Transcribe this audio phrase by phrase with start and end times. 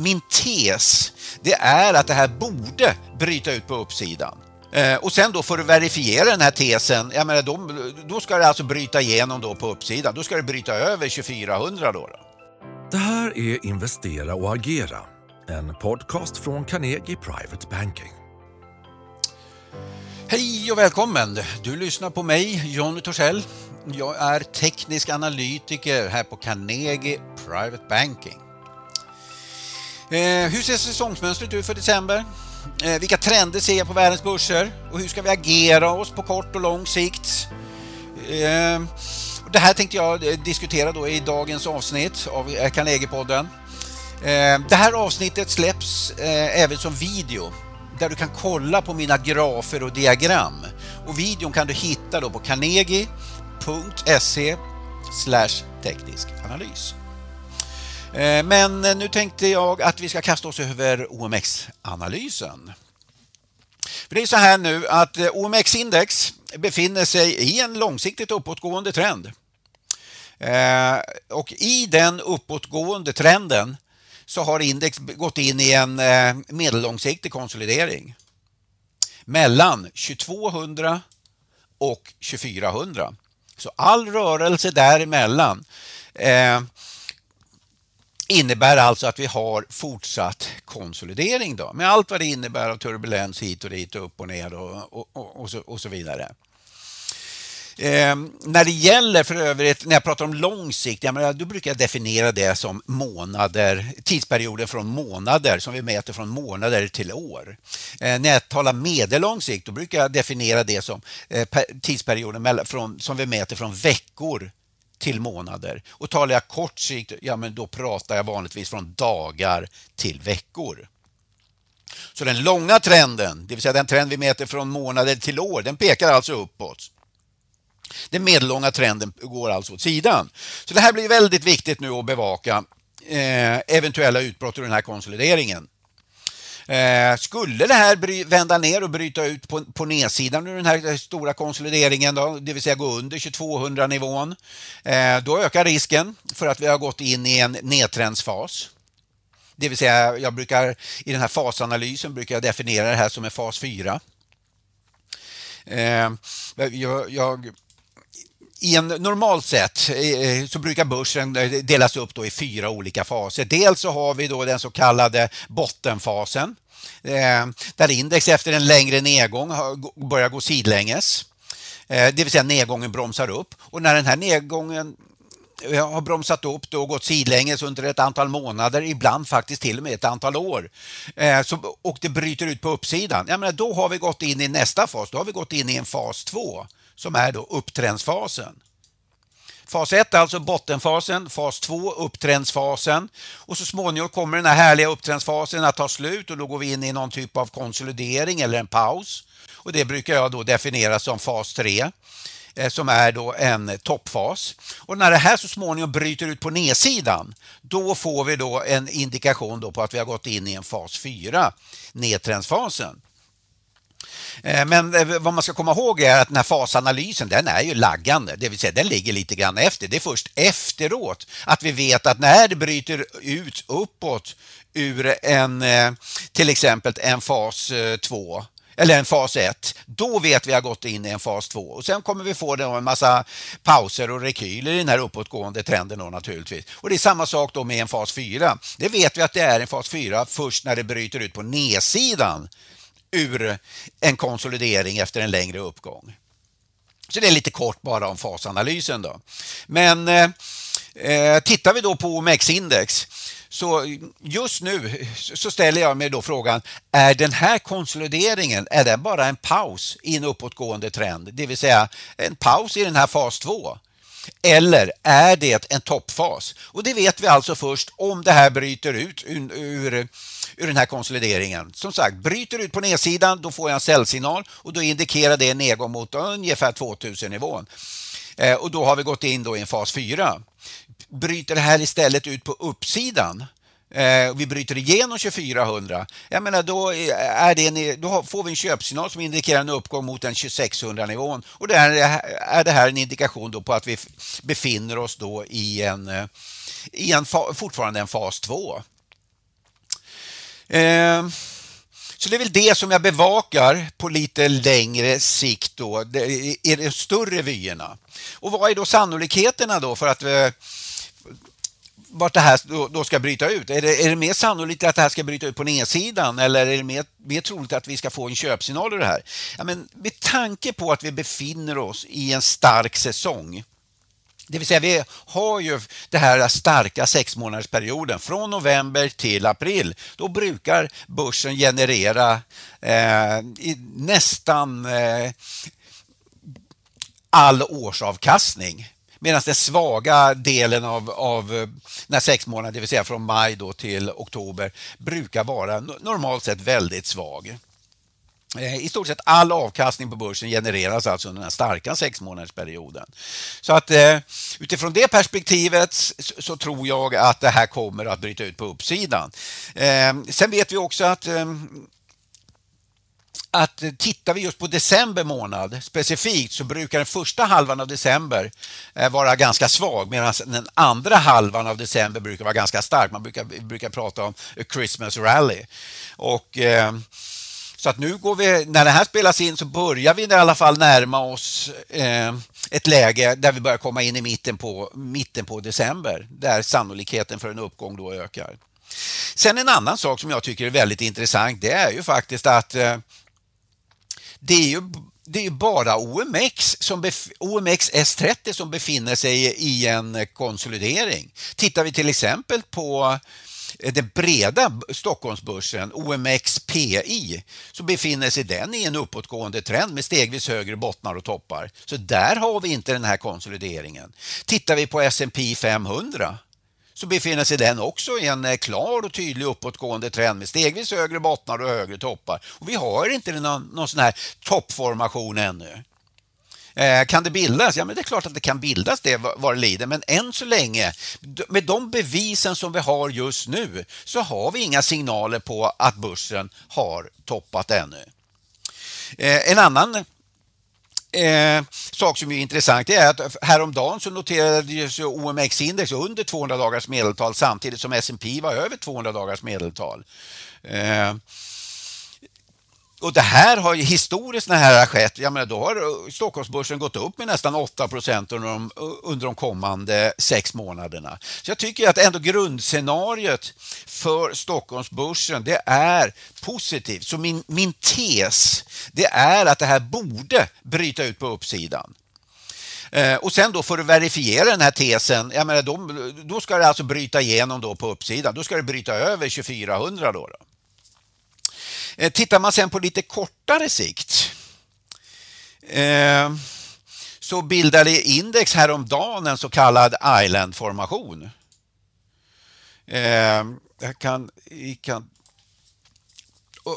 [0.00, 1.12] Min tes,
[1.42, 4.38] det är att det här borde bryta ut på uppsidan.
[4.72, 7.70] Eh, och sen då för att verifiera den här tesen, jag menar, då,
[8.08, 10.14] då ska det alltså bryta igenom då på uppsidan.
[10.14, 12.00] Då ska det bryta över 2400 då.
[12.00, 12.20] då.
[12.90, 14.98] Det här är Investera och agera,
[15.48, 18.12] en podcast från Carnegie Private Banking.
[20.28, 21.38] Hej och välkommen!
[21.62, 23.42] Du lyssnar på mig, Jonny Torssell.
[23.92, 28.49] Jag är teknisk analytiker här på Carnegie Private Banking.
[30.10, 32.24] Eh, hur ser säsongsmönstret ut för december?
[32.82, 34.72] Eh, vilka trender ser jag på världens börser?
[34.92, 37.48] Och hur ska vi agera oss på kort och lång sikt?
[38.28, 38.80] Eh,
[39.52, 43.48] det här tänkte jag eh, diskutera då i dagens avsnitt av Carnegie-podden.
[44.22, 47.52] Eh, det här avsnittet släpps eh, även som video
[47.98, 50.66] där du kan kolla på mina grafer och diagram.
[51.06, 53.26] Och videon kan du hitta då på carnegie.se
[55.82, 56.94] teknisk analys.
[58.14, 62.72] Eh, men nu tänkte jag att vi ska kasta oss över OMX-analysen.
[64.08, 68.92] För det är så här nu att eh, OMX-index befinner sig i en långsiktigt uppåtgående
[68.92, 69.32] trend.
[70.38, 73.76] Eh, och i den uppåtgående trenden
[74.26, 76.00] så har index gått in i en
[76.48, 78.14] medellångsiktig konsolidering
[79.24, 81.00] mellan 2200
[81.78, 83.14] och 2400.
[83.56, 85.64] Så all rörelse däremellan
[86.14, 86.60] eh,
[88.30, 93.42] innebär alltså att vi har fortsatt konsolidering då, med allt vad det innebär av turbulens
[93.42, 96.32] hit och dit, upp och ner och, och, och, och så, och så vidare.
[97.78, 101.44] Eh, när det gäller för övrigt, när jag pratar om lång sikt, jag menar, då
[101.44, 107.12] brukar jag definiera det som månader, tidsperioder från månader som vi mäter från månader till
[107.12, 107.56] år.
[108.00, 111.48] Eh, när jag talar medellång sikt, då brukar jag definiera det som eh,
[111.82, 114.50] tidsperioder från, som vi mäter från veckor
[115.00, 115.82] till månader.
[115.90, 120.88] Och talar jag kort sikt, ja men då pratar jag vanligtvis från dagar till veckor.
[122.12, 125.62] Så den långa trenden, det vill säga den trend vi mäter från månader till år,
[125.62, 126.90] den pekar alltså uppåt.
[128.10, 130.30] Den medellånga trenden går alltså åt sidan.
[130.64, 132.64] Så det här blir väldigt viktigt nu att bevaka
[133.06, 135.68] eh, eventuella utbrott ur den här konsolideringen.
[136.70, 140.86] Eh, skulle det här vända ner och bryta ut på, på nedsidan ur den här
[140.86, 144.36] eh, stora konsolideringen, då, det vill säga gå under 2200 nivån,
[144.84, 148.70] eh, då ökar risken för att vi har gått in i en nedtrendsfas.
[149.56, 153.24] Det vill säga, jag brukar i den här fasanalysen brukar jag definiera det här som
[153.24, 154.00] en fas 4.
[155.64, 156.10] Eh,
[156.56, 157.50] jag, jag
[158.60, 162.70] i en normalt sett eh, eh, så brukar börsen eh, delas upp då i fyra
[162.70, 163.44] olika faser.
[163.44, 166.56] Dels så har vi då den så kallade bottenfasen
[167.76, 169.52] där index efter en längre nedgång
[169.94, 171.24] börjar gå sidlänges.
[171.88, 174.96] Det vill säga nedgången bromsar upp och när den här nedgången
[175.92, 179.92] har bromsat upp och gått sidlänges under ett antal månader, ibland faktiskt till och med
[179.92, 180.70] ett antal år.
[181.82, 183.26] och det bryter ut på uppsidan.
[183.28, 185.68] Jag menar, då har vi gått in i nästa fas, då har vi gått in
[185.68, 186.66] i en fas 2
[187.00, 188.60] som är då upptrendsfasen.
[189.66, 195.64] Fas 1 alltså bottenfasen, fas 2 upptrendsfasen och så småningom kommer den här härliga upptrendsfasen
[195.64, 198.66] att ta slut och då går vi in i någon typ av konsolidering eller en
[198.66, 199.24] paus.
[199.52, 201.90] Och Det brukar jag då definiera som fas 3
[202.54, 204.54] eh, som är då en toppfas.
[204.78, 208.88] Och när det här så småningom bryter ut på nedsidan, då får vi då en
[208.88, 211.52] indikation då på att vi har gått in i en fas 4,
[211.92, 213.00] nedtrendsfasen.
[214.42, 217.62] Eh, men eh, vad man ska komma ihåg är att den här fasanalysen den är
[217.62, 219.88] ju laggande, det vill säga den ligger lite grann efter.
[219.88, 224.36] Det är först efteråt att vi vet att när det bryter ut uppåt
[224.74, 225.92] ur en eh,
[226.32, 227.72] till exempel en fas
[228.02, 228.44] 2
[228.80, 231.48] eller en fas 1, då vet vi att vi har gått in i en fas
[231.48, 233.24] 2 och sen kommer vi få en massa
[233.62, 236.64] pauser och rekyler i den här uppåtgående trenden då naturligtvis.
[236.74, 238.58] Och det är samma sak då med en fas 4.
[238.78, 241.42] Det vet vi att det är en fas 4 först när det bryter ut på
[241.42, 242.48] nedsidan
[243.12, 243.58] ur
[244.00, 246.16] en konsolidering efter en längre uppgång.
[247.08, 249.02] Så det är lite kort bara om fasanalysen.
[249.02, 249.20] Då.
[249.66, 250.30] Men eh,
[250.94, 253.06] eh tittar vi då på OMX-index
[253.48, 256.62] så just nu så ställer jag mig då frågan,
[256.92, 261.28] är den här konsolideringen, är den bara en paus i en uppåtgående trend?
[261.32, 263.78] Det vill säga en paus i den här fas 2?
[264.42, 266.54] Eller är det en toppfas?
[266.60, 270.08] Och det vet vi alltså först om det här bryter ut ur, ur
[270.60, 271.72] ur den här konsolideringen.
[271.74, 275.50] Som sagt, bryter ut på nedsidan, då får jag en säljsignal och då indikerar det
[275.50, 277.66] en nedgång mot ungefär 2000 nivån.
[278.36, 280.42] Eh, och då har vi gått in då i en fas 4.
[281.08, 283.44] Bryter det här istället ut på uppsidan,
[283.90, 288.56] eh, vi bryter igenom 2400, jag menar då, är det en, då får vi en
[288.56, 291.90] köpsignal som indikerar en uppgång mot den 2600 nivån och det är,
[292.38, 293.96] är det här en indikation då på att vi
[294.42, 296.24] befinner oss då i en, eh,
[296.92, 298.82] i en fortfarande en fas 2.
[300.68, 301.28] Eh,
[302.16, 306.04] så det är väl det som jag bevakar på lite längre sikt då,
[306.62, 307.98] i de större vyerna.
[308.34, 310.48] Och vad är då sannolikheterna då för att eh,
[312.10, 313.70] vart det här då, då, ska bryta ut?
[313.70, 316.66] Är det, är det mer sannolikt att det här ska bryta ut på nedsidan eller
[316.66, 319.22] är det mer, mer troligt att vi ska få en köpsignal ur det här?
[319.58, 323.64] Ja, men med tanke på att vi befinner oss i en stark säsong
[324.50, 329.94] det vill säga vi har ju den här starka sexmånadersperioden från november till april.
[330.16, 332.40] Då brukar börsen generera
[332.80, 333.40] eh,
[333.96, 335.32] nästan eh,
[337.30, 338.88] all årsavkastning.
[339.22, 341.68] Medan den svaga delen av, av eh,
[342.06, 346.60] när sex månader, det vill säga från maj då till oktober, brukar vara normalt sett
[346.60, 347.58] väldigt svag.
[348.58, 353.06] Eh, I stort sett all avkastning på börsen genereras alltså under den här starka sexmånadersperioden.
[353.60, 354.18] Så att eh,
[354.58, 355.94] utifrån det perspektivet
[356.38, 359.30] så tror jag att det här kommer att bryta ut på uppsidan.
[360.28, 361.28] Sen vet vi också att
[363.50, 368.50] att tittar vi just på december månad specifikt så brukar den första halvan av december
[368.94, 373.12] eh, vara ganska svag medan den andra halvan av december brukar vara ganska stark.
[373.12, 375.62] Man brukar, brukar prata om a Christmas rally.
[376.16, 376.92] Och, eh,
[377.76, 380.54] så att nu går vi, när det här spelas in så börjar vi i alla
[380.54, 382.34] fall närma oss eh,
[382.70, 387.38] ett läge där vi börjar komma in i mitten på, mitten på december där sannolikheten
[387.38, 388.56] för en uppgång då ökar.
[389.34, 392.74] Sen en annan sak som jag tycker är väldigt intressant det är ju faktiskt att
[392.74, 392.96] eh,
[394.40, 394.82] det är ju
[395.32, 401.30] det är bara OMX, som OMX S30 som befinner sig i en konsolidering.
[401.56, 403.18] Tittar vi till exempel på
[403.78, 410.48] eh, den breda Stockholmsbörsen, OMXPI, så befinner sig den i en uppåtgående trend med stegvis
[410.48, 411.70] högre bottnar och toppar.
[411.84, 414.12] Så där har vi inte den här konsolideringen.
[414.44, 416.38] Tittar vi på S&P 500
[417.00, 420.90] så befinner sig den också i en eh, klar och tydlig uppåtgående trend med stegvis
[420.92, 422.40] högre bottnar och högre toppar.
[422.44, 424.14] Och vi har inte någon, någon sån här
[424.44, 425.84] toppformation ännu.
[426.74, 427.76] Eh, kan det bildas?
[427.76, 430.32] Ja, men det är klart att det kan bildas det vad det lider, men än
[430.32, 430.92] så länge,
[431.48, 435.96] med de bevisen som vi har just nu, så har vi inga signaler på att
[435.96, 438.04] börsen har toppat ännu.
[439.18, 440.04] Eh, en annan
[441.12, 441.64] Eh,
[442.00, 447.80] sak som är intressant är att häromdagen så noterades OMX-index under 200 dagars medeltal samtidigt
[447.80, 450.04] som S&P var över 200 dagars medeltal.
[450.62, 451.14] Eh,
[453.00, 455.76] och det här har ju historiskt när det här har skett, jag menar, då har
[455.76, 460.54] eh, Stockholmsbörsen gått upp med nästan 8 procent under de, eh, under de kommande sex
[460.54, 461.18] månaderna.
[461.42, 463.54] Så jag tycker att ändå grundscenariot
[463.86, 466.12] för Stockholmsbörsen, det är
[466.42, 467.06] positivt.
[467.06, 471.94] Så min, min tes, det är att det här borde bryta ut på uppsidan.
[472.92, 475.90] Eh, och sen då för att verifiera den här tesen, jag menar, då,
[476.24, 478.34] då ska det alltså bryta igenom då på uppsidan.
[478.34, 480.26] Då ska det bryta över 2400 då.
[480.26, 480.49] då.
[482.00, 484.32] Eh, tittar man sen på lite kortare sikt
[485.62, 486.34] eh,
[487.20, 489.94] så bildade index häromdagen en så kallad
[490.24, 491.30] islandformation.
[492.86, 493.44] Eh,
[493.80, 495.10] jag kan, jag kan,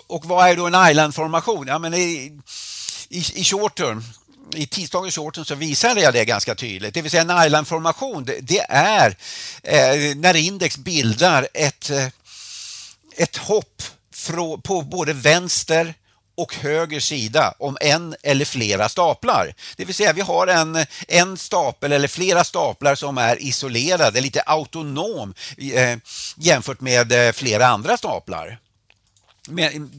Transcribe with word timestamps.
och, 0.07 0.25
vad 0.25 0.49
är 0.49 0.55
då 0.55 0.67
en 0.67 0.89
islandformation? 0.89 1.67
Ja, 1.67 1.79
men 1.79 1.93
i, 1.93 2.39
i, 3.09 3.17
i 3.17 3.43
short 3.43 3.77
term, 3.77 4.03
i 4.55 4.67
tisdagens 4.67 5.15
shorten 5.15 5.45
så 5.45 5.55
visade 5.55 6.01
jag 6.01 6.13
det 6.13 6.25
ganska 6.25 6.55
tydligt. 6.55 6.93
Det 6.93 7.01
vill 7.01 7.11
säga 7.11 7.21
en 7.21 7.45
islandformation 7.47 8.25
det, 8.25 8.39
det, 8.41 8.65
är 8.69 9.17
eh, 9.63 10.15
när 10.15 10.35
index 10.35 10.77
bildar 10.77 11.47
ett, 11.53 11.91
ett 13.17 13.37
hopp 13.37 13.83
på 14.63 14.81
både 14.81 15.13
vänster 15.13 15.93
och 16.35 16.55
höger 16.55 16.99
sida 16.99 17.53
om 17.59 17.77
en 17.81 18.15
eller 18.23 18.45
flera 18.45 18.89
staplar. 18.89 19.53
Det 19.75 19.85
vill 19.85 19.95
säga 19.95 20.13
vi 20.13 20.21
har 20.21 20.47
en, 20.47 20.85
en 21.07 21.37
stapel 21.37 21.91
eller 21.91 22.07
flera 22.07 22.43
staplar 22.43 22.95
som 22.95 23.17
är 23.17 23.41
isolerade, 23.41 24.21
lite 24.21 24.41
autonom 24.41 25.33
eh, 25.57 25.97
jämfört 26.37 26.81
med 26.81 27.11
eh, 27.11 27.31
flera 27.31 27.67
andra 27.67 27.97
staplar. 27.97 28.59
Med, 29.47 29.89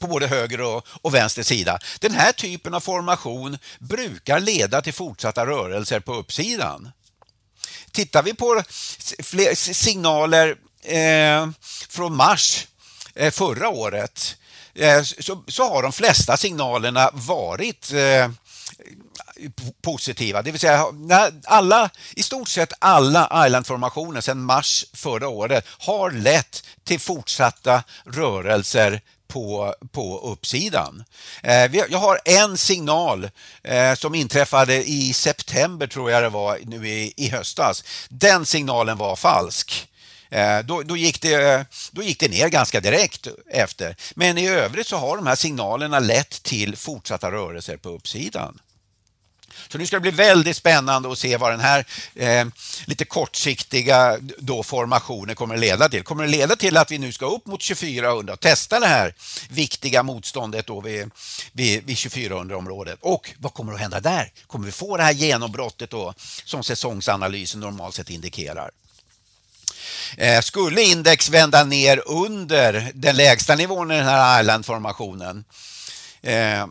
på 0.00 0.06
både 0.06 0.26
höger 0.26 0.60
och, 0.60 0.86
och, 1.02 1.14
vänster 1.14 1.42
sida. 1.42 1.78
Den 2.00 2.14
här 2.14 2.32
typen 2.32 2.74
av 2.74 2.80
formation 2.80 3.58
brukar 3.78 4.40
leda 4.40 4.82
till 4.82 4.94
fortsatta 4.94 5.46
rörelser 5.46 6.00
på 6.00 6.14
uppsidan. 6.14 6.92
Tittar 7.90 8.22
vi 8.22 8.34
på 8.34 8.62
signaler 9.54 10.56
eh, 10.82 11.48
från 11.88 12.16
mars 12.16 12.66
Eh, 13.16 13.30
förra 13.30 13.68
året 13.68 14.36
eh, 14.74 15.02
så, 15.02 15.44
så 15.48 15.68
har 15.68 15.82
de 15.82 15.92
flesta 15.92 16.36
signalerna 16.36 17.10
varit 17.12 17.92
eh, 17.92 18.30
positiva. 19.82 20.42
Det 20.42 20.50
vill 20.50 20.60
säga 20.60 20.86
alla, 21.44 21.90
i 22.16 22.22
stort 22.22 22.48
sett 22.48 22.72
alla 22.78 23.46
islandformationer 23.46 24.20
sedan 24.20 24.42
mars 24.42 24.84
förra 24.92 25.28
året 25.28 25.64
har 25.78 26.10
lett 26.10 26.64
till 26.84 27.00
fortsatta 27.00 27.82
rörelser 28.04 29.00
på, 29.28 29.74
på 29.92 30.18
uppsidan. 30.18 31.04
Jag 31.88 31.98
har 31.98 32.20
en 32.24 32.58
signal 32.58 33.30
som 33.96 34.14
inträffade 34.14 34.88
i 34.88 35.12
september 35.12 35.86
tror 35.86 36.10
jag 36.10 36.22
det 36.22 36.28
var 36.28 36.58
nu 36.64 36.88
i, 36.88 37.12
i 37.16 37.28
höstas. 37.28 37.84
Den 38.08 38.46
signalen 38.46 38.98
var 38.98 39.16
falsk. 39.16 39.88
Eh, 40.36 40.58
då, 40.64 40.82
då, 40.82 40.96
gick 40.96 41.20
det, 41.20 41.34
eh, 41.34 41.60
då 41.90 42.02
gick 42.02 42.20
det 42.20 42.28
ner 42.28 42.48
ganska 42.48 42.80
direkt 42.80 43.28
efter. 43.50 43.96
Men 44.14 44.38
i 44.38 44.48
övrigt 44.48 44.86
så 44.86 44.96
har 44.96 45.16
de 45.16 45.26
här 45.26 45.36
signalerna 45.36 45.98
lett 45.98 46.42
till 46.42 46.76
fortsatta 46.76 47.30
rörelser 47.30 47.76
på 47.76 47.88
uppsidan. 47.88 48.58
Så 49.68 49.78
nu 49.78 49.86
ska 49.86 49.96
det 49.96 50.00
bli 50.00 50.10
väldigt 50.10 50.56
spännande 50.56 51.12
att 51.12 51.18
se 51.18 51.36
vad 51.36 51.52
den 51.52 51.60
här 51.60 51.84
eh, 52.14 52.46
lite 52.84 53.04
kortsiktiga 53.04 54.18
då 54.38 54.62
formationen 54.62 55.34
kommer 55.34 55.54
att 55.54 55.60
leda 55.60 55.88
till. 55.88 56.02
Kommer 56.02 56.24
det 56.24 56.30
leda 56.30 56.56
till 56.56 56.76
att 56.76 56.90
vi 56.90 56.98
nu 56.98 57.12
ska 57.12 57.26
upp 57.26 57.46
mot 57.46 57.60
2400 57.60 58.32
och 58.32 58.40
testa 58.40 58.80
det 58.80 58.86
här 58.86 59.14
viktiga 59.50 60.02
motståndet 60.02 60.66
då 60.66 60.80
vid, 60.80 61.10
vid, 61.52 61.84
vid 61.84 61.96
2400-området? 61.96 62.98
Och 63.00 63.30
vad 63.38 63.54
kommer 63.54 63.72
att 63.72 63.80
hända 63.80 64.00
där? 64.00 64.32
Kommer 64.46 64.66
vi 64.66 64.72
få 64.72 64.96
det 64.96 65.02
här 65.02 65.12
genombrottet 65.12 65.90
då 65.90 66.14
som 66.44 66.62
säsongsanalysen 66.62 67.60
normalt 67.60 67.94
sett 67.94 68.10
indikerar? 68.10 68.70
Eh, 70.16 70.40
skulle 70.40 70.82
index 70.82 71.28
vända 71.28 71.64
ner 71.64 72.02
under 72.06 72.90
den 72.94 73.16
lägsta 73.16 73.54
nivån 73.54 73.90
i 73.90 73.96
den 73.96 74.06
här 74.06 74.40
islandformationen 74.40 75.44
eh, 76.22 76.66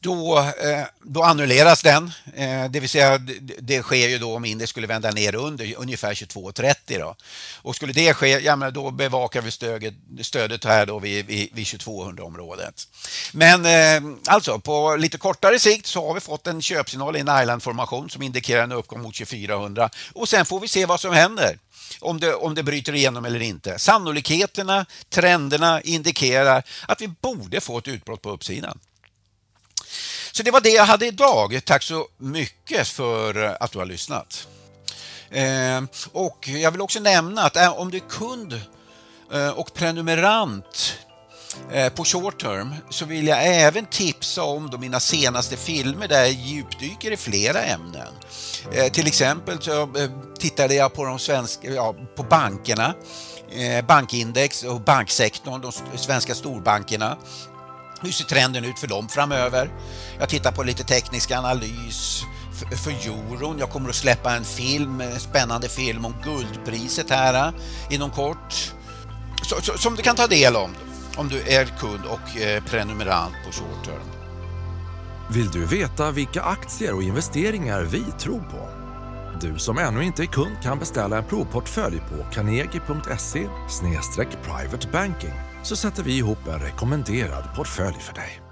då, 0.00 0.38
eh, 0.38 0.84
då 1.02 1.22
annulleras 1.22 1.82
den. 1.82 2.12
Eh, 2.34 2.70
det 2.70 2.80
vill 2.80 2.88
säga 2.88 3.18
det 3.58 3.82
sker 3.82 4.08
ju 4.08 4.18
då 4.18 4.36
om 4.36 4.44
index 4.44 4.70
skulle 4.70 4.86
vända 4.86 5.10
ner 5.10 5.34
under 5.34 5.74
ungefär 5.78 6.14
22,30 6.14 6.98
då. 6.98 7.16
Och 7.62 7.76
skulle 7.76 7.92
det 7.92 8.14
ske, 8.14 8.38
ja 8.38 8.56
men 8.56 8.72
då 8.72 8.90
bevakar 8.90 9.40
vi 9.40 9.50
stödet, 9.50 9.94
stödet 10.20 10.64
här 10.64 10.86
då 10.86 10.98
vid, 10.98 11.26
vid, 11.26 11.48
vid 11.52 11.66
2200-området. 11.66 12.88
Men 13.32 13.66
eh, 13.66 14.16
alltså 14.26 14.58
på 14.58 14.96
lite 14.96 15.18
kortare 15.18 15.58
sikt 15.58 15.86
så 15.86 16.06
har 16.06 16.14
vi 16.14 16.20
fått 16.20 16.46
en 16.46 16.62
köpsignal 16.62 17.16
i 17.16 17.20
en 17.20 17.40
islandformation 17.42 18.10
som 18.10 18.22
indikerar 18.22 18.62
en 18.62 18.72
uppgång 18.72 19.02
mot 19.02 19.14
2400 19.14 19.90
och 20.12 20.28
sen 20.28 20.44
får 20.44 20.60
vi 20.60 20.68
se 20.68 20.86
vad 20.86 21.00
som 21.00 21.14
händer 21.14 21.58
om 22.00 22.20
det, 22.20 22.34
om 22.34 22.54
det 22.54 22.62
bryter 22.62 22.94
igenom 22.94 23.24
eller 23.24 23.42
inte. 23.42 23.78
Sannolikheterna, 23.78 24.86
trenderna 25.08 25.80
indikerar 25.80 26.62
att 26.88 27.00
vi 27.00 27.08
borde 27.08 27.60
få 27.60 27.78
ett 27.78 27.88
utbrott 27.88 28.22
på 28.22 28.30
uppsidan. 28.30 28.78
Så 30.32 30.42
det 30.42 30.50
var 30.50 30.60
det 30.60 30.70
jag 30.70 30.86
hade 30.86 31.06
idag. 31.06 31.60
Tack 31.64 31.82
så 31.82 32.08
mycket 32.18 32.88
för 32.88 33.44
eh, 33.44 33.52
att 33.60 33.72
du 33.72 33.78
har 33.78 33.86
lyssnat. 33.86 34.48
Ehm, 35.30 35.88
och 36.12 36.48
jag 36.48 36.70
vill 36.70 36.80
också 36.80 37.00
nämna 37.00 37.42
att 37.42 37.56
eh, 37.56 37.78
om 37.78 37.90
du 37.90 37.96
är 37.96 38.08
kund 38.08 38.60
eh, 39.32 39.48
och 39.48 39.74
prenumerant 39.74 40.96
på 41.94 42.04
short 42.04 42.40
term 42.42 42.74
så 42.90 43.04
vill 43.04 43.26
jag 43.26 43.46
även 43.46 43.86
tipsa 43.86 44.42
om 44.42 44.70
mina 44.78 45.00
senaste 45.00 45.56
filmer 45.56 46.08
där 46.08 46.20
jag 46.20 46.30
djupdyker 46.30 47.10
i 47.10 47.16
flera 47.16 47.62
ämnen. 47.62 48.14
Till 48.92 49.06
exempel 49.06 49.62
så 49.62 49.88
tittade 50.38 50.74
jag 50.74 50.94
på 50.94 51.04
de 51.04 51.18
svenska, 51.18 51.70
ja, 51.70 51.94
på 52.16 52.22
bankerna, 52.22 52.94
bankindex 53.88 54.62
och 54.62 54.80
banksektorn, 54.80 55.60
de 55.60 55.98
svenska 55.98 56.34
storbankerna 56.34 57.16
hur 58.00 58.12
ser 58.12 58.24
trenden 58.24 58.64
ut 58.64 58.78
för 58.78 58.86
dem 58.86 59.08
framöver? 59.08 59.70
Jag 60.18 60.28
tittar 60.28 60.52
på 60.52 60.62
lite 60.62 60.84
teknisk 60.84 61.30
analys 61.30 62.24
för 62.84 62.90
euron. 62.90 63.58
Jag 63.58 63.70
kommer 63.70 63.88
att 63.88 63.94
släppa 63.94 64.36
en 64.36 64.44
film, 64.44 65.00
en 65.00 65.20
spännande 65.20 65.68
film 65.68 66.04
om 66.04 66.14
guldpriset 66.24 67.10
här 67.10 67.46
eh, 67.46 67.54
inom 67.94 68.10
kort. 68.10 68.72
Så, 69.42 69.60
så, 69.62 69.78
som 69.78 69.94
du 69.96 70.02
kan 70.02 70.16
ta 70.16 70.26
del 70.26 70.56
om 70.56 70.70
om 71.16 71.28
du 71.28 71.40
är 71.40 71.64
kund 71.64 72.04
och 72.04 72.36
eh, 72.36 72.64
prenumerant 72.64 73.34
på 73.46 73.52
short 73.52 73.84
term. 73.84 74.10
Vill 75.30 75.50
du 75.50 75.66
veta 75.66 76.10
vilka 76.10 76.42
aktier 76.42 76.94
och 76.94 77.02
investeringar 77.02 77.82
vi 77.82 78.04
tror 78.18 78.40
på? 78.40 78.68
Du 79.40 79.58
som 79.58 79.78
ännu 79.78 80.04
inte 80.04 80.22
är 80.22 80.26
kund 80.26 80.56
kan 80.62 80.78
beställa 80.78 81.18
en 81.18 81.24
provportfölj 81.24 81.98
på 81.98 82.24
carnegie.se 82.32 83.48
privatebanking 84.42 85.49
så 85.62 85.76
sätter 85.76 86.02
vi 86.02 86.16
ihop 86.16 86.46
en 86.46 86.58
rekommenderad 86.58 87.44
portfölj 87.56 87.96
för 87.98 88.14
dig. 88.14 88.49